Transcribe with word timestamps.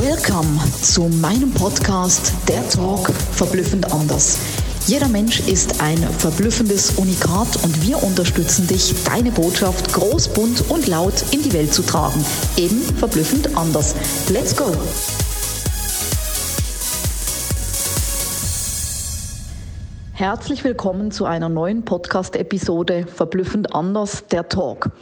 Welcome 0.00 0.58
zu 0.80 1.02
meinem 1.20 1.52
Podcast 1.52 2.32
Der 2.48 2.66
Talk 2.70 3.10
verblüffend 3.10 3.92
anders. 3.92 4.38
Jeder 4.86 5.06
Mensch 5.08 5.40
ist 5.40 5.82
ein 5.82 5.98
verblüffendes 5.98 6.92
Unikat 6.92 7.62
und 7.62 7.86
wir 7.86 8.02
unterstützen 8.02 8.66
dich, 8.66 8.94
deine 9.04 9.30
Botschaft 9.30 9.92
groß, 9.92 10.28
bunt 10.28 10.70
und 10.70 10.86
laut 10.86 11.22
in 11.32 11.42
die 11.42 11.52
Welt 11.52 11.74
zu 11.74 11.82
tragen. 11.82 12.24
Eben 12.56 12.80
verblüffend 12.96 13.54
anders. 13.54 13.94
Let's 14.30 14.56
go! 14.56 14.72
Herzlich 20.22 20.62
willkommen 20.62 21.10
zu 21.10 21.24
einer 21.24 21.48
neuen 21.48 21.84
Podcast-Episode 21.84 23.08
Verblüffend 23.08 23.74
anders, 23.74 24.28
der 24.28 24.48
Talk. 24.48 24.92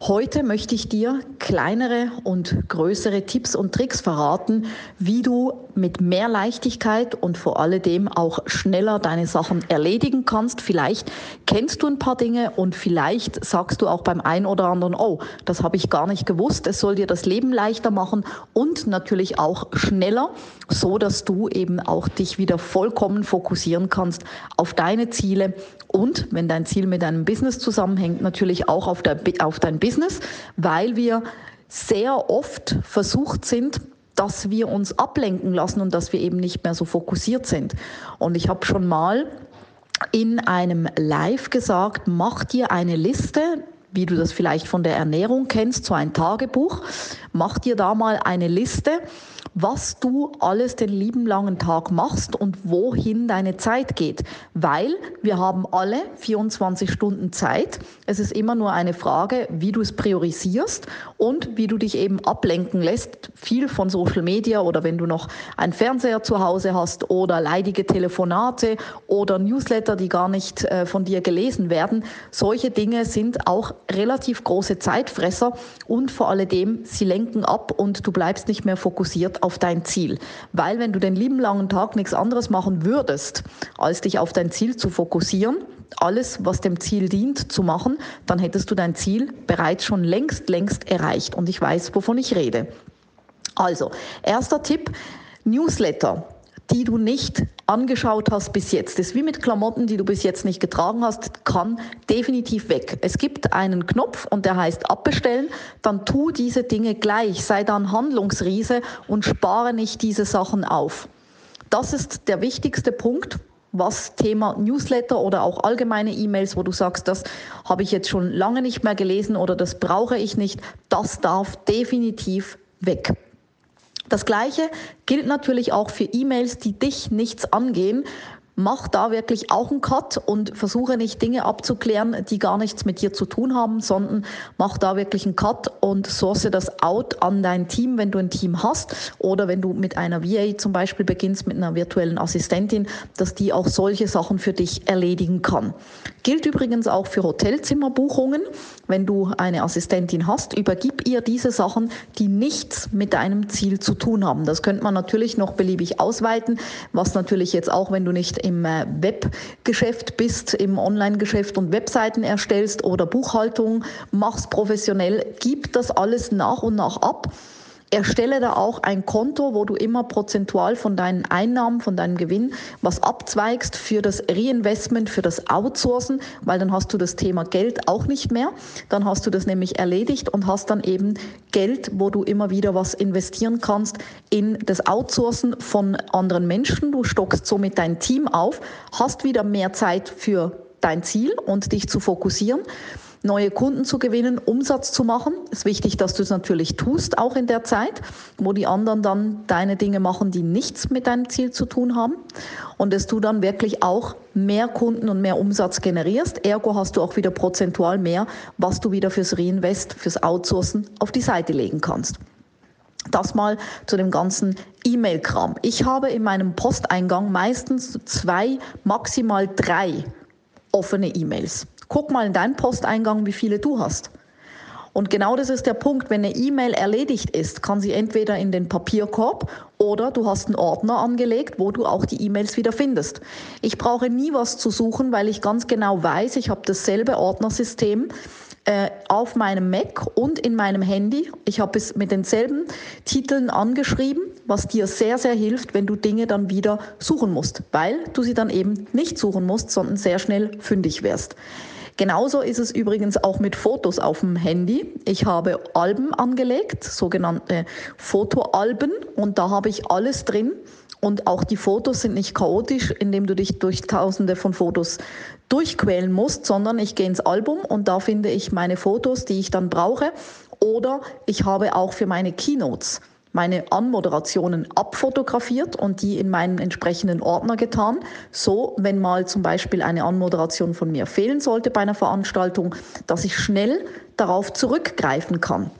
Heute 0.00 0.42
möchte 0.42 0.74
ich 0.74 0.88
dir 0.88 1.20
kleinere 1.38 2.10
und 2.24 2.70
größere 2.70 3.26
Tipps 3.26 3.54
und 3.54 3.74
Tricks 3.74 4.00
verraten, 4.00 4.64
wie 4.98 5.20
du 5.20 5.52
mit 5.74 6.00
mehr 6.00 6.26
Leichtigkeit 6.26 7.14
und 7.14 7.38
vor 7.38 7.60
allem 7.60 8.08
auch 8.08 8.40
schneller 8.46 8.98
deine 8.98 9.26
Sachen 9.26 9.62
erledigen 9.68 10.24
kannst. 10.24 10.60
Vielleicht 10.60 11.12
kennst 11.46 11.82
du 11.82 11.86
ein 11.86 11.98
paar 11.98 12.16
Dinge 12.16 12.52
und 12.56 12.74
vielleicht 12.74 13.44
sagst 13.44 13.82
du 13.82 13.88
auch 13.88 14.02
beim 14.02 14.20
einen 14.20 14.46
oder 14.46 14.68
anderen, 14.68 14.94
oh, 14.94 15.18
das 15.44 15.62
habe 15.62 15.76
ich 15.76 15.90
gar 15.90 16.06
nicht 16.06 16.26
gewusst. 16.26 16.66
Es 16.66 16.80
soll 16.80 16.94
dir 16.94 17.06
das 17.06 17.26
Leben 17.26 17.52
leichter 17.52 17.90
machen 17.90 18.24
und 18.54 18.86
natürlich 18.86 19.38
auch 19.38 19.68
schneller, 19.74 20.30
so 20.68 20.98
dass 20.98 21.24
du 21.24 21.48
eben 21.48 21.78
auch 21.78 22.08
dich 22.08 22.38
wieder 22.38 22.58
vollkommen 22.58 23.22
fokussieren 23.22 23.88
kannst 23.90 24.24
auf 24.62 24.74
deine 24.74 25.10
Ziele 25.10 25.54
und 25.88 26.28
wenn 26.30 26.46
dein 26.46 26.66
Ziel 26.66 26.86
mit 26.86 27.02
deinem 27.02 27.24
Business 27.24 27.58
zusammenhängt, 27.58 28.22
natürlich 28.22 28.68
auch 28.68 28.86
auf, 28.86 29.02
der, 29.02 29.18
auf 29.40 29.58
dein 29.58 29.80
Business, 29.80 30.20
weil 30.56 30.94
wir 30.94 31.24
sehr 31.66 32.30
oft 32.30 32.76
versucht 32.84 33.44
sind, 33.44 33.80
dass 34.14 34.50
wir 34.50 34.68
uns 34.68 34.96
ablenken 35.00 35.52
lassen 35.52 35.80
und 35.80 35.92
dass 35.92 36.12
wir 36.12 36.20
eben 36.20 36.36
nicht 36.36 36.62
mehr 36.62 36.74
so 36.74 36.84
fokussiert 36.84 37.44
sind. 37.44 37.74
Und 38.20 38.36
ich 38.36 38.48
habe 38.48 38.64
schon 38.64 38.86
mal 38.86 39.26
in 40.12 40.38
einem 40.38 40.88
Live 40.96 41.50
gesagt, 41.50 42.06
mach 42.06 42.44
dir 42.44 42.70
eine 42.70 42.94
Liste, 42.94 43.64
wie 43.92 44.06
du 44.06 44.16
das 44.16 44.32
vielleicht 44.32 44.66
von 44.66 44.82
der 44.82 44.96
Ernährung 44.96 45.48
kennst, 45.48 45.84
so 45.84 45.94
ein 45.94 46.12
Tagebuch. 46.12 46.82
Mach 47.32 47.58
dir 47.58 47.76
da 47.76 47.94
mal 47.94 48.18
eine 48.22 48.48
Liste 48.48 49.00
was 49.54 49.98
du 49.98 50.32
alles 50.40 50.76
den 50.76 50.88
lieben 50.88 51.26
langen 51.26 51.58
Tag 51.58 51.90
machst 51.90 52.36
und 52.36 52.58
wohin 52.64 53.28
deine 53.28 53.56
Zeit 53.56 53.96
geht. 53.96 54.22
Weil 54.54 54.94
wir 55.20 55.38
haben 55.38 55.66
alle 55.70 55.98
24 56.16 56.90
Stunden 56.90 57.32
Zeit. 57.32 57.78
Es 58.06 58.18
ist 58.18 58.32
immer 58.32 58.54
nur 58.54 58.72
eine 58.72 58.94
Frage, 58.94 59.46
wie 59.50 59.72
du 59.72 59.80
es 59.80 59.92
priorisierst 59.94 60.86
und 61.18 61.56
wie 61.56 61.66
du 61.66 61.76
dich 61.76 61.96
eben 61.96 62.20
ablenken 62.24 62.80
lässt. 62.80 63.30
Viel 63.34 63.68
von 63.68 63.90
Social 63.90 64.22
Media 64.22 64.60
oder 64.60 64.84
wenn 64.84 64.98
du 64.98 65.06
noch 65.06 65.28
einen 65.56 65.72
Fernseher 65.72 66.22
zu 66.22 66.40
Hause 66.40 66.74
hast 66.74 67.10
oder 67.10 67.40
leidige 67.40 67.84
Telefonate 67.84 68.76
oder 69.06 69.38
Newsletter, 69.38 69.96
die 69.96 70.08
gar 70.08 70.28
nicht 70.28 70.64
äh, 70.64 70.86
von 70.86 71.04
dir 71.04 71.20
gelesen 71.20 71.68
werden. 71.68 72.04
Solche 72.30 72.70
Dinge 72.70 73.04
sind 73.04 73.46
auch 73.46 73.74
relativ 73.90 74.44
große 74.44 74.78
Zeitfresser 74.78 75.52
und 75.86 76.10
vor 76.10 76.28
alledem, 76.28 76.84
sie 76.84 77.04
lenken 77.04 77.44
ab 77.44 77.72
und 77.76 78.06
du 78.06 78.12
bleibst 78.12 78.48
nicht 78.48 78.64
mehr 78.64 78.76
fokussiert 78.76 79.42
auf 79.42 79.58
dein 79.58 79.84
Ziel. 79.84 80.18
Weil 80.52 80.78
wenn 80.78 80.92
du 80.92 80.98
den 80.98 81.16
lieben 81.16 81.40
langen 81.40 81.68
Tag 81.68 81.96
nichts 81.96 82.14
anderes 82.14 82.50
machen 82.50 82.84
würdest, 82.84 83.44
als 83.78 84.00
dich 84.00 84.18
auf 84.18 84.32
dein 84.32 84.50
Ziel 84.50 84.76
zu 84.76 84.90
fokussieren, 84.90 85.58
alles, 85.98 86.44
was 86.44 86.60
dem 86.60 86.80
Ziel 86.80 87.08
dient, 87.08 87.52
zu 87.52 87.62
machen, 87.62 87.98
dann 88.26 88.38
hättest 88.38 88.70
du 88.70 88.74
dein 88.74 88.94
Ziel 88.94 89.32
bereits 89.46 89.84
schon 89.84 90.04
längst, 90.04 90.48
längst 90.48 90.90
erreicht. 90.90 91.34
Und 91.34 91.48
ich 91.48 91.60
weiß, 91.60 91.94
wovon 91.94 92.18
ich 92.18 92.34
rede. 92.34 92.68
Also, 93.54 93.90
erster 94.22 94.62
Tipp, 94.62 94.90
Newsletter 95.44 96.26
die 96.70 96.84
du 96.84 96.98
nicht 96.98 97.42
angeschaut 97.66 98.30
hast 98.30 98.52
bis 98.52 98.72
jetzt. 98.72 98.98
Das 98.98 99.08
ist 99.08 99.14
wie 99.14 99.22
mit 99.22 99.42
Klamotten, 99.42 99.86
die 99.86 99.96
du 99.96 100.04
bis 100.04 100.22
jetzt 100.22 100.44
nicht 100.44 100.60
getragen 100.60 101.04
hast, 101.04 101.44
kann 101.44 101.80
definitiv 102.08 102.68
weg. 102.68 102.98
Es 103.02 103.18
gibt 103.18 103.52
einen 103.52 103.86
Knopf 103.86 104.26
und 104.30 104.44
der 104.44 104.56
heißt 104.56 104.90
abbestellen. 104.90 105.48
Dann 105.82 106.04
tu 106.04 106.30
diese 106.30 106.62
Dinge 106.62 106.94
gleich. 106.94 107.44
Sei 107.44 107.64
dann 107.64 107.92
Handlungsriese 107.92 108.82
und 109.08 109.24
spare 109.24 109.72
nicht 109.72 110.02
diese 110.02 110.24
Sachen 110.24 110.64
auf. 110.64 111.08
Das 111.70 111.92
ist 111.92 112.28
der 112.28 112.40
wichtigste 112.40 112.92
Punkt 112.92 113.38
was 113.72 114.14
Thema 114.16 114.54
Newsletter 114.58 115.18
oder 115.18 115.42
auch 115.42 115.64
allgemeine 115.64 116.12
E-Mails, 116.12 116.56
wo 116.56 116.62
du 116.62 116.72
sagst, 116.72 117.08
das 117.08 117.24
habe 117.64 117.82
ich 117.82 117.90
jetzt 117.90 118.08
schon 118.08 118.30
lange 118.30 118.60
nicht 118.60 118.84
mehr 118.84 118.94
gelesen 118.94 119.34
oder 119.34 119.56
das 119.56 119.80
brauche 119.80 120.18
ich 120.18 120.36
nicht, 120.36 120.60
das 120.90 121.20
darf 121.20 121.56
definitiv 121.64 122.58
weg. 122.80 123.14
Das 124.12 124.26
Gleiche 124.26 124.70
gilt 125.06 125.26
natürlich 125.26 125.72
auch 125.72 125.88
für 125.88 126.04
E-Mails, 126.04 126.58
die 126.58 126.78
dich 126.78 127.10
nichts 127.10 127.50
angehen 127.50 128.04
mach 128.62 128.88
da 128.88 129.10
wirklich 129.10 129.50
auch 129.50 129.70
einen 129.70 129.80
Cut 129.80 130.20
und 130.24 130.56
versuche 130.56 130.96
nicht 130.96 131.20
Dinge 131.20 131.44
abzuklären, 131.44 132.24
die 132.28 132.38
gar 132.38 132.58
nichts 132.58 132.84
mit 132.84 133.00
dir 133.00 133.12
zu 133.12 133.26
tun 133.26 133.54
haben, 133.54 133.80
sondern 133.80 134.24
mach 134.58 134.78
da 134.78 134.96
wirklich 134.96 135.26
einen 135.26 135.36
Cut 135.36 135.70
und 135.80 136.06
source 136.06 136.48
das 136.50 136.82
out 136.82 137.22
an 137.22 137.42
dein 137.42 137.68
Team, 137.68 137.98
wenn 137.98 138.10
du 138.10 138.18
ein 138.18 138.30
Team 138.30 138.62
hast 138.62 139.12
oder 139.18 139.48
wenn 139.48 139.60
du 139.60 139.72
mit 139.72 139.96
einer 139.96 140.22
VA 140.22 140.56
zum 140.58 140.72
Beispiel 140.72 141.04
beginnst, 141.04 141.46
mit 141.46 141.56
einer 141.56 141.74
virtuellen 141.74 142.18
Assistentin, 142.18 142.86
dass 143.16 143.34
die 143.34 143.52
auch 143.52 143.66
solche 143.66 144.08
Sachen 144.08 144.38
für 144.38 144.52
dich 144.52 144.88
erledigen 144.88 145.42
kann. 145.42 145.74
Gilt 146.22 146.46
übrigens 146.46 146.86
auch 146.86 147.06
für 147.06 147.22
Hotelzimmerbuchungen. 147.22 148.42
Wenn 148.86 149.06
du 149.06 149.32
eine 149.38 149.62
Assistentin 149.62 150.26
hast, 150.26 150.56
übergib 150.56 151.08
ihr 151.08 151.20
diese 151.20 151.50
Sachen, 151.50 151.90
die 152.18 152.28
nichts 152.28 152.90
mit 152.92 153.12
deinem 153.12 153.48
Ziel 153.48 153.80
zu 153.80 153.94
tun 153.94 154.24
haben. 154.24 154.44
Das 154.44 154.62
könnte 154.62 154.84
man 154.84 154.94
natürlich 154.94 155.36
noch 155.36 155.54
beliebig 155.54 155.98
ausweiten, 155.98 156.58
was 156.92 157.14
natürlich 157.14 157.52
jetzt 157.52 157.72
auch, 157.72 157.90
wenn 157.90 158.04
du 158.04 158.12
nicht 158.12 158.38
im 158.38 158.51
äh, 158.64 158.86
Webgeschäft 159.00 160.16
bist, 160.16 160.54
im 160.54 160.78
Online-Geschäft 160.78 161.58
und 161.58 161.72
Webseiten 161.72 162.22
erstellst 162.22 162.84
oder 162.84 163.06
Buchhaltung 163.06 163.84
machst 164.10 164.50
professionell, 164.50 165.34
gib 165.40 165.72
das 165.72 165.90
alles 165.90 166.32
nach 166.32 166.62
und 166.62 166.76
nach 166.76 166.96
ab 166.98 167.32
erstelle 167.92 168.40
da 168.40 168.54
auch 168.54 168.82
ein 168.82 169.04
Konto, 169.04 169.54
wo 169.54 169.64
du 169.64 169.74
immer 169.74 170.04
prozentual 170.04 170.76
von 170.76 170.96
deinen 170.96 171.24
Einnahmen, 171.26 171.80
von 171.80 171.96
deinem 171.96 172.16
Gewinn 172.16 172.54
was 172.80 173.02
abzweigst 173.02 173.76
für 173.76 174.02
das 174.02 174.22
Reinvestment, 174.30 175.10
für 175.10 175.22
das 175.22 175.48
Outsourcen, 175.48 176.20
weil 176.40 176.58
dann 176.58 176.72
hast 176.72 176.92
du 176.92 176.98
das 176.98 177.16
Thema 177.16 177.44
Geld 177.44 177.88
auch 177.88 178.06
nicht 178.06 178.32
mehr. 178.32 178.50
Dann 178.88 179.04
hast 179.04 179.26
du 179.26 179.30
das 179.30 179.46
nämlich 179.46 179.78
erledigt 179.78 180.30
und 180.30 180.46
hast 180.46 180.70
dann 180.70 180.82
eben 180.82 181.14
Geld, 181.52 181.90
wo 181.94 182.08
du 182.08 182.22
immer 182.22 182.50
wieder 182.50 182.74
was 182.74 182.94
investieren 182.94 183.60
kannst 183.60 183.98
in 184.30 184.58
das 184.64 184.86
Outsourcen 184.86 185.60
von 185.60 185.96
anderen 186.12 186.46
Menschen. 186.46 186.92
Du 186.92 187.04
stockst 187.04 187.46
somit 187.46 187.76
dein 187.76 187.98
Team 187.98 188.26
auf, 188.26 188.60
hast 188.92 189.22
wieder 189.22 189.44
mehr 189.44 189.72
Zeit 189.74 190.08
für 190.08 190.52
dein 190.80 191.02
Ziel 191.02 191.32
und 191.46 191.72
dich 191.72 191.88
zu 191.88 192.00
fokussieren 192.00 192.62
neue 193.22 193.50
Kunden 193.50 193.84
zu 193.84 193.98
gewinnen, 193.98 194.38
Umsatz 194.38 194.92
zu 194.92 195.04
machen. 195.04 195.34
Ist 195.50 195.64
wichtig, 195.64 195.96
dass 195.96 196.14
du 196.14 196.22
es 196.22 196.30
natürlich 196.30 196.76
tust, 196.76 197.18
auch 197.18 197.36
in 197.36 197.46
der 197.46 197.64
Zeit, 197.64 198.02
wo 198.38 198.52
die 198.52 198.66
anderen 198.66 199.02
dann 199.02 199.44
deine 199.46 199.76
Dinge 199.76 200.00
machen, 200.00 200.30
die 200.30 200.42
nichts 200.42 200.90
mit 200.90 201.06
deinem 201.06 201.28
Ziel 201.28 201.50
zu 201.50 201.66
tun 201.66 201.94
haben. 201.94 202.14
Und 202.78 202.92
dass 202.92 203.06
du 203.06 203.20
dann 203.20 203.42
wirklich 203.42 203.82
auch 203.82 204.16
mehr 204.34 204.68
Kunden 204.68 205.08
und 205.08 205.20
mehr 205.20 205.38
Umsatz 205.38 205.80
generierst. 205.80 206.44
Ergo 206.44 206.74
hast 206.74 206.96
du 206.96 207.02
auch 207.02 207.16
wieder 207.16 207.30
prozentual 207.30 207.98
mehr, 207.98 208.26
was 208.58 208.80
du 208.80 208.90
wieder 208.90 209.10
fürs 209.10 209.38
Reinvest, 209.38 209.94
fürs 209.94 210.22
Outsourcen 210.22 210.88
auf 210.98 211.12
die 211.12 211.20
Seite 211.20 211.52
legen 211.52 211.80
kannst. 211.80 212.16
Das 213.10 213.34
mal 213.34 213.58
zu 213.86 213.96
dem 213.96 214.10
ganzen 214.10 214.54
E-Mail-Kram. 214.84 215.56
Ich 215.62 215.84
habe 215.84 216.10
in 216.10 216.22
meinem 216.22 216.54
Posteingang 216.54 217.32
meistens 217.32 217.98
zwei, 218.04 218.58
maximal 218.84 219.48
drei 219.48 220.04
offene 220.70 221.08
E-Mails. 221.08 221.66
Guck 221.92 222.10
mal 222.10 222.26
in 222.26 222.32
deinen 222.32 222.56
Posteingang, 222.56 223.26
wie 223.26 223.34
viele 223.34 223.58
du 223.58 223.78
hast. 223.78 224.08
Und 224.94 225.10
genau 225.10 225.36
das 225.36 225.50
ist 225.50 225.66
der 225.66 225.74
Punkt. 225.74 226.08
Wenn 226.08 226.24
eine 226.24 226.34
E-Mail 226.34 226.72
erledigt 226.72 227.36
ist, 227.36 227.62
kann 227.62 227.82
sie 227.82 227.92
entweder 227.92 228.38
in 228.38 228.50
den 228.50 228.66
Papierkorb 228.66 229.50
oder 229.76 230.10
du 230.10 230.26
hast 230.26 230.46
einen 230.46 230.56
Ordner 230.56 230.96
angelegt, 230.96 231.56
wo 231.58 231.70
du 231.70 231.84
auch 231.84 232.06
die 232.06 232.22
E-Mails 232.24 232.56
wieder 232.56 232.72
findest. 232.72 233.20
Ich 233.60 233.76
brauche 233.76 234.08
nie 234.08 234.32
was 234.32 234.56
zu 234.56 234.70
suchen, 234.70 235.12
weil 235.12 235.28
ich 235.28 235.42
ganz 235.42 235.66
genau 235.66 236.02
weiß, 236.02 236.36
ich 236.36 236.48
habe 236.48 236.62
dasselbe 236.64 237.18
Ordnersystem 237.18 238.08
äh, 238.64 238.88
auf 239.10 239.36
meinem 239.36 239.68
Mac 239.68 240.06
und 240.14 240.38
in 240.38 240.54
meinem 240.54 240.80
Handy. 240.80 241.30
Ich 241.44 241.60
habe 241.60 241.76
es 241.76 241.94
mit 241.94 242.10
denselben 242.10 242.64
Titeln 243.04 243.50
angeschrieben, 243.50 244.22
was 244.46 244.66
dir 244.66 244.86
sehr, 244.86 245.18
sehr 245.18 245.34
hilft, 245.34 245.74
wenn 245.74 245.84
du 245.84 245.96
Dinge 245.96 246.26
dann 246.26 246.48
wieder 246.48 246.78
suchen 246.98 247.32
musst, 247.32 247.62
weil 247.70 247.98
du 248.14 248.22
sie 248.22 248.32
dann 248.32 248.48
eben 248.48 248.86
nicht 248.94 249.18
suchen 249.18 249.44
musst, 249.44 249.70
sondern 249.70 249.98
sehr 249.98 250.18
schnell 250.18 250.52
fündig 250.58 251.02
wirst. 251.02 251.36
Genauso 251.96 252.40
ist 252.40 252.58
es 252.58 252.70
übrigens 252.70 253.22
auch 253.22 253.38
mit 253.38 253.54
Fotos 253.54 253.98
auf 253.98 254.20
dem 254.20 254.36
Handy. 254.36 254.94
Ich 255.04 255.26
habe 255.26 255.60
Alben 255.74 256.14
angelegt, 256.14 256.84
sogenannte 256.84 257.66
Fotoalben, 257.96 258.92
und 259.16 259.38
da 259.38 259.50
habe 259.50 259.68
ich 259.68 259.90
alles 259.90 260.24
drin. 260.24 260.52
Und 261.00 261.26
auch 261.26 261.42
die 261.42 261.56
Fotos 261.56 262.02
sind 262.02 262.14
nicht 262.14 262.34
chaotisch, 262.34 262.92
indem 262.92 263.26
du 263.26 263.34
dich 263.34 263.58
durch 263.58 263.82
tausende 263.82 264.36
von 264.36 264.54
Fotos 264.54 264.98
durchquälen 265.48 266.12
musst, 266.12 266.46
sondern 266.46 266.78
ich 266.78 266.94
gehe 266.94 267.06
ins 267.06 267.20
Album 267.20 267.58
und 267.58 267.88
da 267.88 267.98
finde 267.98 268.30
ich 268.30 268.52
meine 268.52 268.76
Fotos, 268.76 269.24
die 269.24 269.40
ich 269.40 269.50
dann 269.50 269.68
brauche. 269.68 270.12
Oder 270.60 271.00
ich 271.26 271.44
habe 271.44 271.74
auch 271.74 271.92
für 271.92 272.06
meine 272.06 272.32
Keynotes 272.32 273.00
meine 273.32 273.64
Anmoderationen 273.70 274.68
abfotografiert 274.74 275.76
und 275.76 276.02
die 276.02 276.18
in 276.18 276.28
meinen 276.28 276.58
entsprechenden 276.58 277.22
Ordner 277.22 277.56
getan. 277.56 278.00
So, 278.30 278.76
wenn 278.78 279.00
mal 279.00 279.26
zum 279.26 279.42
Beispiel 279.42 279.82
eine 279.82 280.04
Anmoderation 280.04 280.74
von 280.74 280.92
mir 280.92 281.06
fehlen 281.06 281.40
sollte 281.40 281.70
bei 281.70 281.80
einer 281.80 281.94
Veranstaltung, 281.94 282.74
dass 283.06 283.24
ich 283.24 283.36
schnell 283.36 283.84
darauf 284.16 284.52
zurückgreifen 284.52 285.40
kann. 285.40 285.70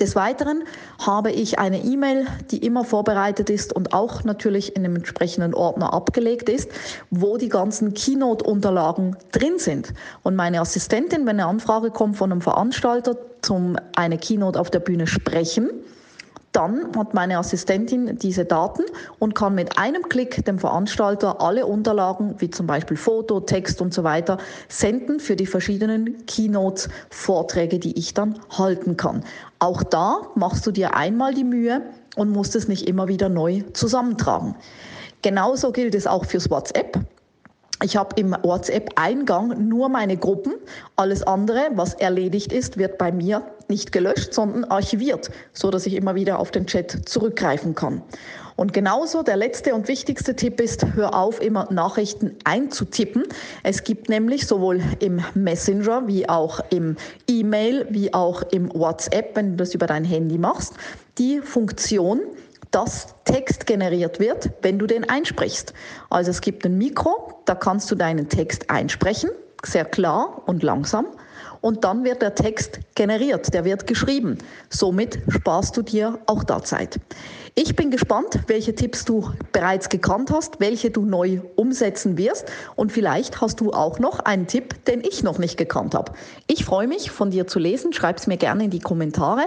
Des 0.00 0.14
Weiteren 0.14 0.64
habe 0.98 1.32
ich 1.32 1.58
eine 1.58 1.82
E-Mail, 1.82 2.26
die 2.50 2.58
immer 2.58 2.84
vorbereitet 2.84 3.48
ist 3.48 3.72
und 3.72 3.94
auch 3.94 4.24
natürlich 4.24 4.76
in 4.76 4.84
einem 4.84 4.96
entsprechenden 4.96 5.54
Ordner 5.54 5.94
abgelegt 5.94 6.50
ist, 6.50 6.70
wo 7.10 7.38
die 7.38 7.48
ganzen 7.48 7.94
Keynote-Unterlagen 7.94 9.16
drin 9.32 9.58
sind. 9.58 9.94
Und 10.22 10.36
meine 10.36 10.60
Assistentin, 10.60 11.20
wenn 11.20 11.40
eine 11.40 11.46
Anfrage 11.46 11.90
kommt 11.90 12.18
von 12.18 12.30
einem 12.30 12.42
Veranstalter 12.42 13.16
zum 13.40 13.78
eine 13.96 14.18
Keynote 14.18 14.60
auf 14.60 14.70
der 14.70 14.80
Bühne 14.80 15.06
sprechen, 15.06 15.70
dann 16.56 16.96
hat 16.96 17.12
meine 17.12 17.36
Assistentin 17.36 18.16
diese 18.16 18.46
Daten 18.46 18.82
und 19.18 19.34
kann 19.34 19.54
mit 19.54 19.78
einem 19.78 20.02
Klick 20.08 20.42
dem 20.46 20.58
Veranstalter 20.58 21.42
alle 21.42 21.66
Unterlagen, 21.66 22.34
wie 22.38 22.48
zum 22.48 22.66
Beispiel 22.66 22.96
Foto, 22.96 23.40
Text 23.40 23.82
und 23.82 23.92
so 23.92 24.04
weiter, 24.04 24.38
senden 24.68 25.20
für 25.20 25.36
die 25.36 25.44
verschiedenen 25.44 26.24
Keynotes, 26.24 26.88
Vorträge, 27.10 27.78
die 27.78 27.98
ich 27.98 28.14
dann 28.14 28.40
halten 28.56 28.96
kann. 28.96 29.22
Auch 29.58 29.82
da 29.82 30.22
machst 30.34 30.66
du 30.66 30.70
dir 30.70 30.94
einmal 30.94 31.34
die 31.34 31.44
Mühe 31.44 31.82
und 32.16 32.30
musst 32.30 32.56
es 32.56 32.68
nicht 32.68 32.88
immer 32.88 33.06
wieder 33.06 33.28
neu 33.28 33.62
zusammentragen. 33.74 34.54
Genauso 35.20 35.72
gilt 35.72 35.94
es 35.94 36.06
auch 36.06 36.24
fürs 36.24 36.50
WhatsApp. 36.50 36.98
Ich 37.82 37.96
habe 37.96 38.18
im 38.18 38.34
WhatsApp-Eingang 38.42 39.68
nur 39.68 39.90
meine 39.90 40.16
Gruppen. 40.16 40.54
Alles 40.96 41.22
andere, 41.22 41.68
was 41.74 41.92
erledigt 41.94 42.50
ist, 42.50 42.78
wird 42.78 42.96
bei 42.96 43.12
mir 43.12 43.42
nicht 43.68 43.92
gelöscht, 43.92 44.32
sondern 44.32 44.64
archiviert, 44.64 45.30
so 45.52 45.70
dass 45.70 45.84
ich 45.84 45.94
immer 45.94 46.14
wieder 46.14 46.38
auf 46.38 46.50
den 46.50 46.66
Chat 46.66 47.06
zurückgreifen 47.06 47.74
kann. 47.74 48.00
Und 48.56 48.72
genauso 48.72 49.22
der 49.22 49.36
letzte 49.36 49.74
und 49.74 49.86
wichtigste 49.88 50.34
Tipp 50.34 50.60
ist, 50.60 50.86
hör 50.94 51.14
auf, 51.14 51.42
immer 51.42 51.70
Nachrichten 51.70 52.34
einzutippen. 52.44 53.24
Es 53.62 53.84
gibt 53.84 54.08
nämlich 54.08 54.46
sowohl 54.46 54.80
im 55.00 55.22
Messenger 55.34 56.08
wie 56.08 56.26
auch 56.26 56.60
im 56.70 56.96
E-Mail 57.28 57.86
wie 57.90 58.14
auch 58.14 58.42
im 58.50 58.72
WhatsApp, 58.72 59.36
wenn 59.36 59.50
du 59.50 59.56
das 59.56 59.74
über 59.74 59.86
dein 59.86 60.04
Handy 60.04 60.38
machst, 60.38 60.72
die 61.18 61.40
Funktion, 61.40 62.20
dass 62.76 63.14
Text 63.24 63.66
generiert 63.66 64.20
wird, 64.20 64.50
wenn 64.60 64.78
du 64.78 64.86
den 64.86 65.08
einsprichst. 65.08 65.72
Also 66.10 66.30
es 66.30 66.42
gibt 66.42 66.66
ein 66.66 66.76
Mikro, 66.76 67.40
da 67.46 67.54
kannst 67.54 67.90
du 67.90 67.94
deinen 67.94 68.28
Text 68.28 68.68
einsprechen, 68.68 69.30
sehr 69.64 69.86
klar 69.86 70.42
und 70.44 70.62
langsam. 70.62 71.06
Und 71.62 71.84
dann 71.84 72.04
wird 72.04 72.20
der 72.20 72.34
Text 72.34 72.80
generiert, 72.94 73.54
der 73.54 73.64
wird 73.64 73.86
geschrieben. 73.86 74.36
Somit 74.68 75.22
sparst 75.30 75.74
du 75.78 75.80
dir 75.80 76.18
auch 76.26 76.44
da 76.44 76.62
Zeit. 76.62 77.00
Ich 77.54 77.74
bin 77.74 77.90
gespannt, 77.90 78.40
welche 78.46 78.74
Tipps 78.74 79.06
du 79.06 79.32
bereits 79.52 79.88
gekannt 79.88 80.30
hast, 80.30 80.60
welche 80.60 80.90
du 80.90 81.06
neu 81.06 81.40
umsetzen 81.56 82.18
wirst. 82.18 82.52
Und 82.74 82.92
vielleicht 82.92 83.40
hast 83.40 83.60
du 83.60 83.72
auch 83.72 83.98
noch 83.98 84.20
einen 84.20 84.46
Tipp, 84.46 84.84
den 84.84 85.02
ich 85.02 85.22
noch 85.22 85.38
nicht 85.38 85.56
gekannt 85.56 85.94
habe. 85.94 86.12
Ich 86.46 86.66
freue 86.66 86.86
mich, 86.86 87.10
von 87.10 87.30
dir 87.30 87.46
zu 87.46 87.58
lesen. 87.58 87.94
Schreib 87.94 88.18
es 88.18 88.26
mir 88.26 88.36
gerne 88.36 88.64
in 88.64 88.70
die 88.70 88.80
Kommentare 88.80 89.46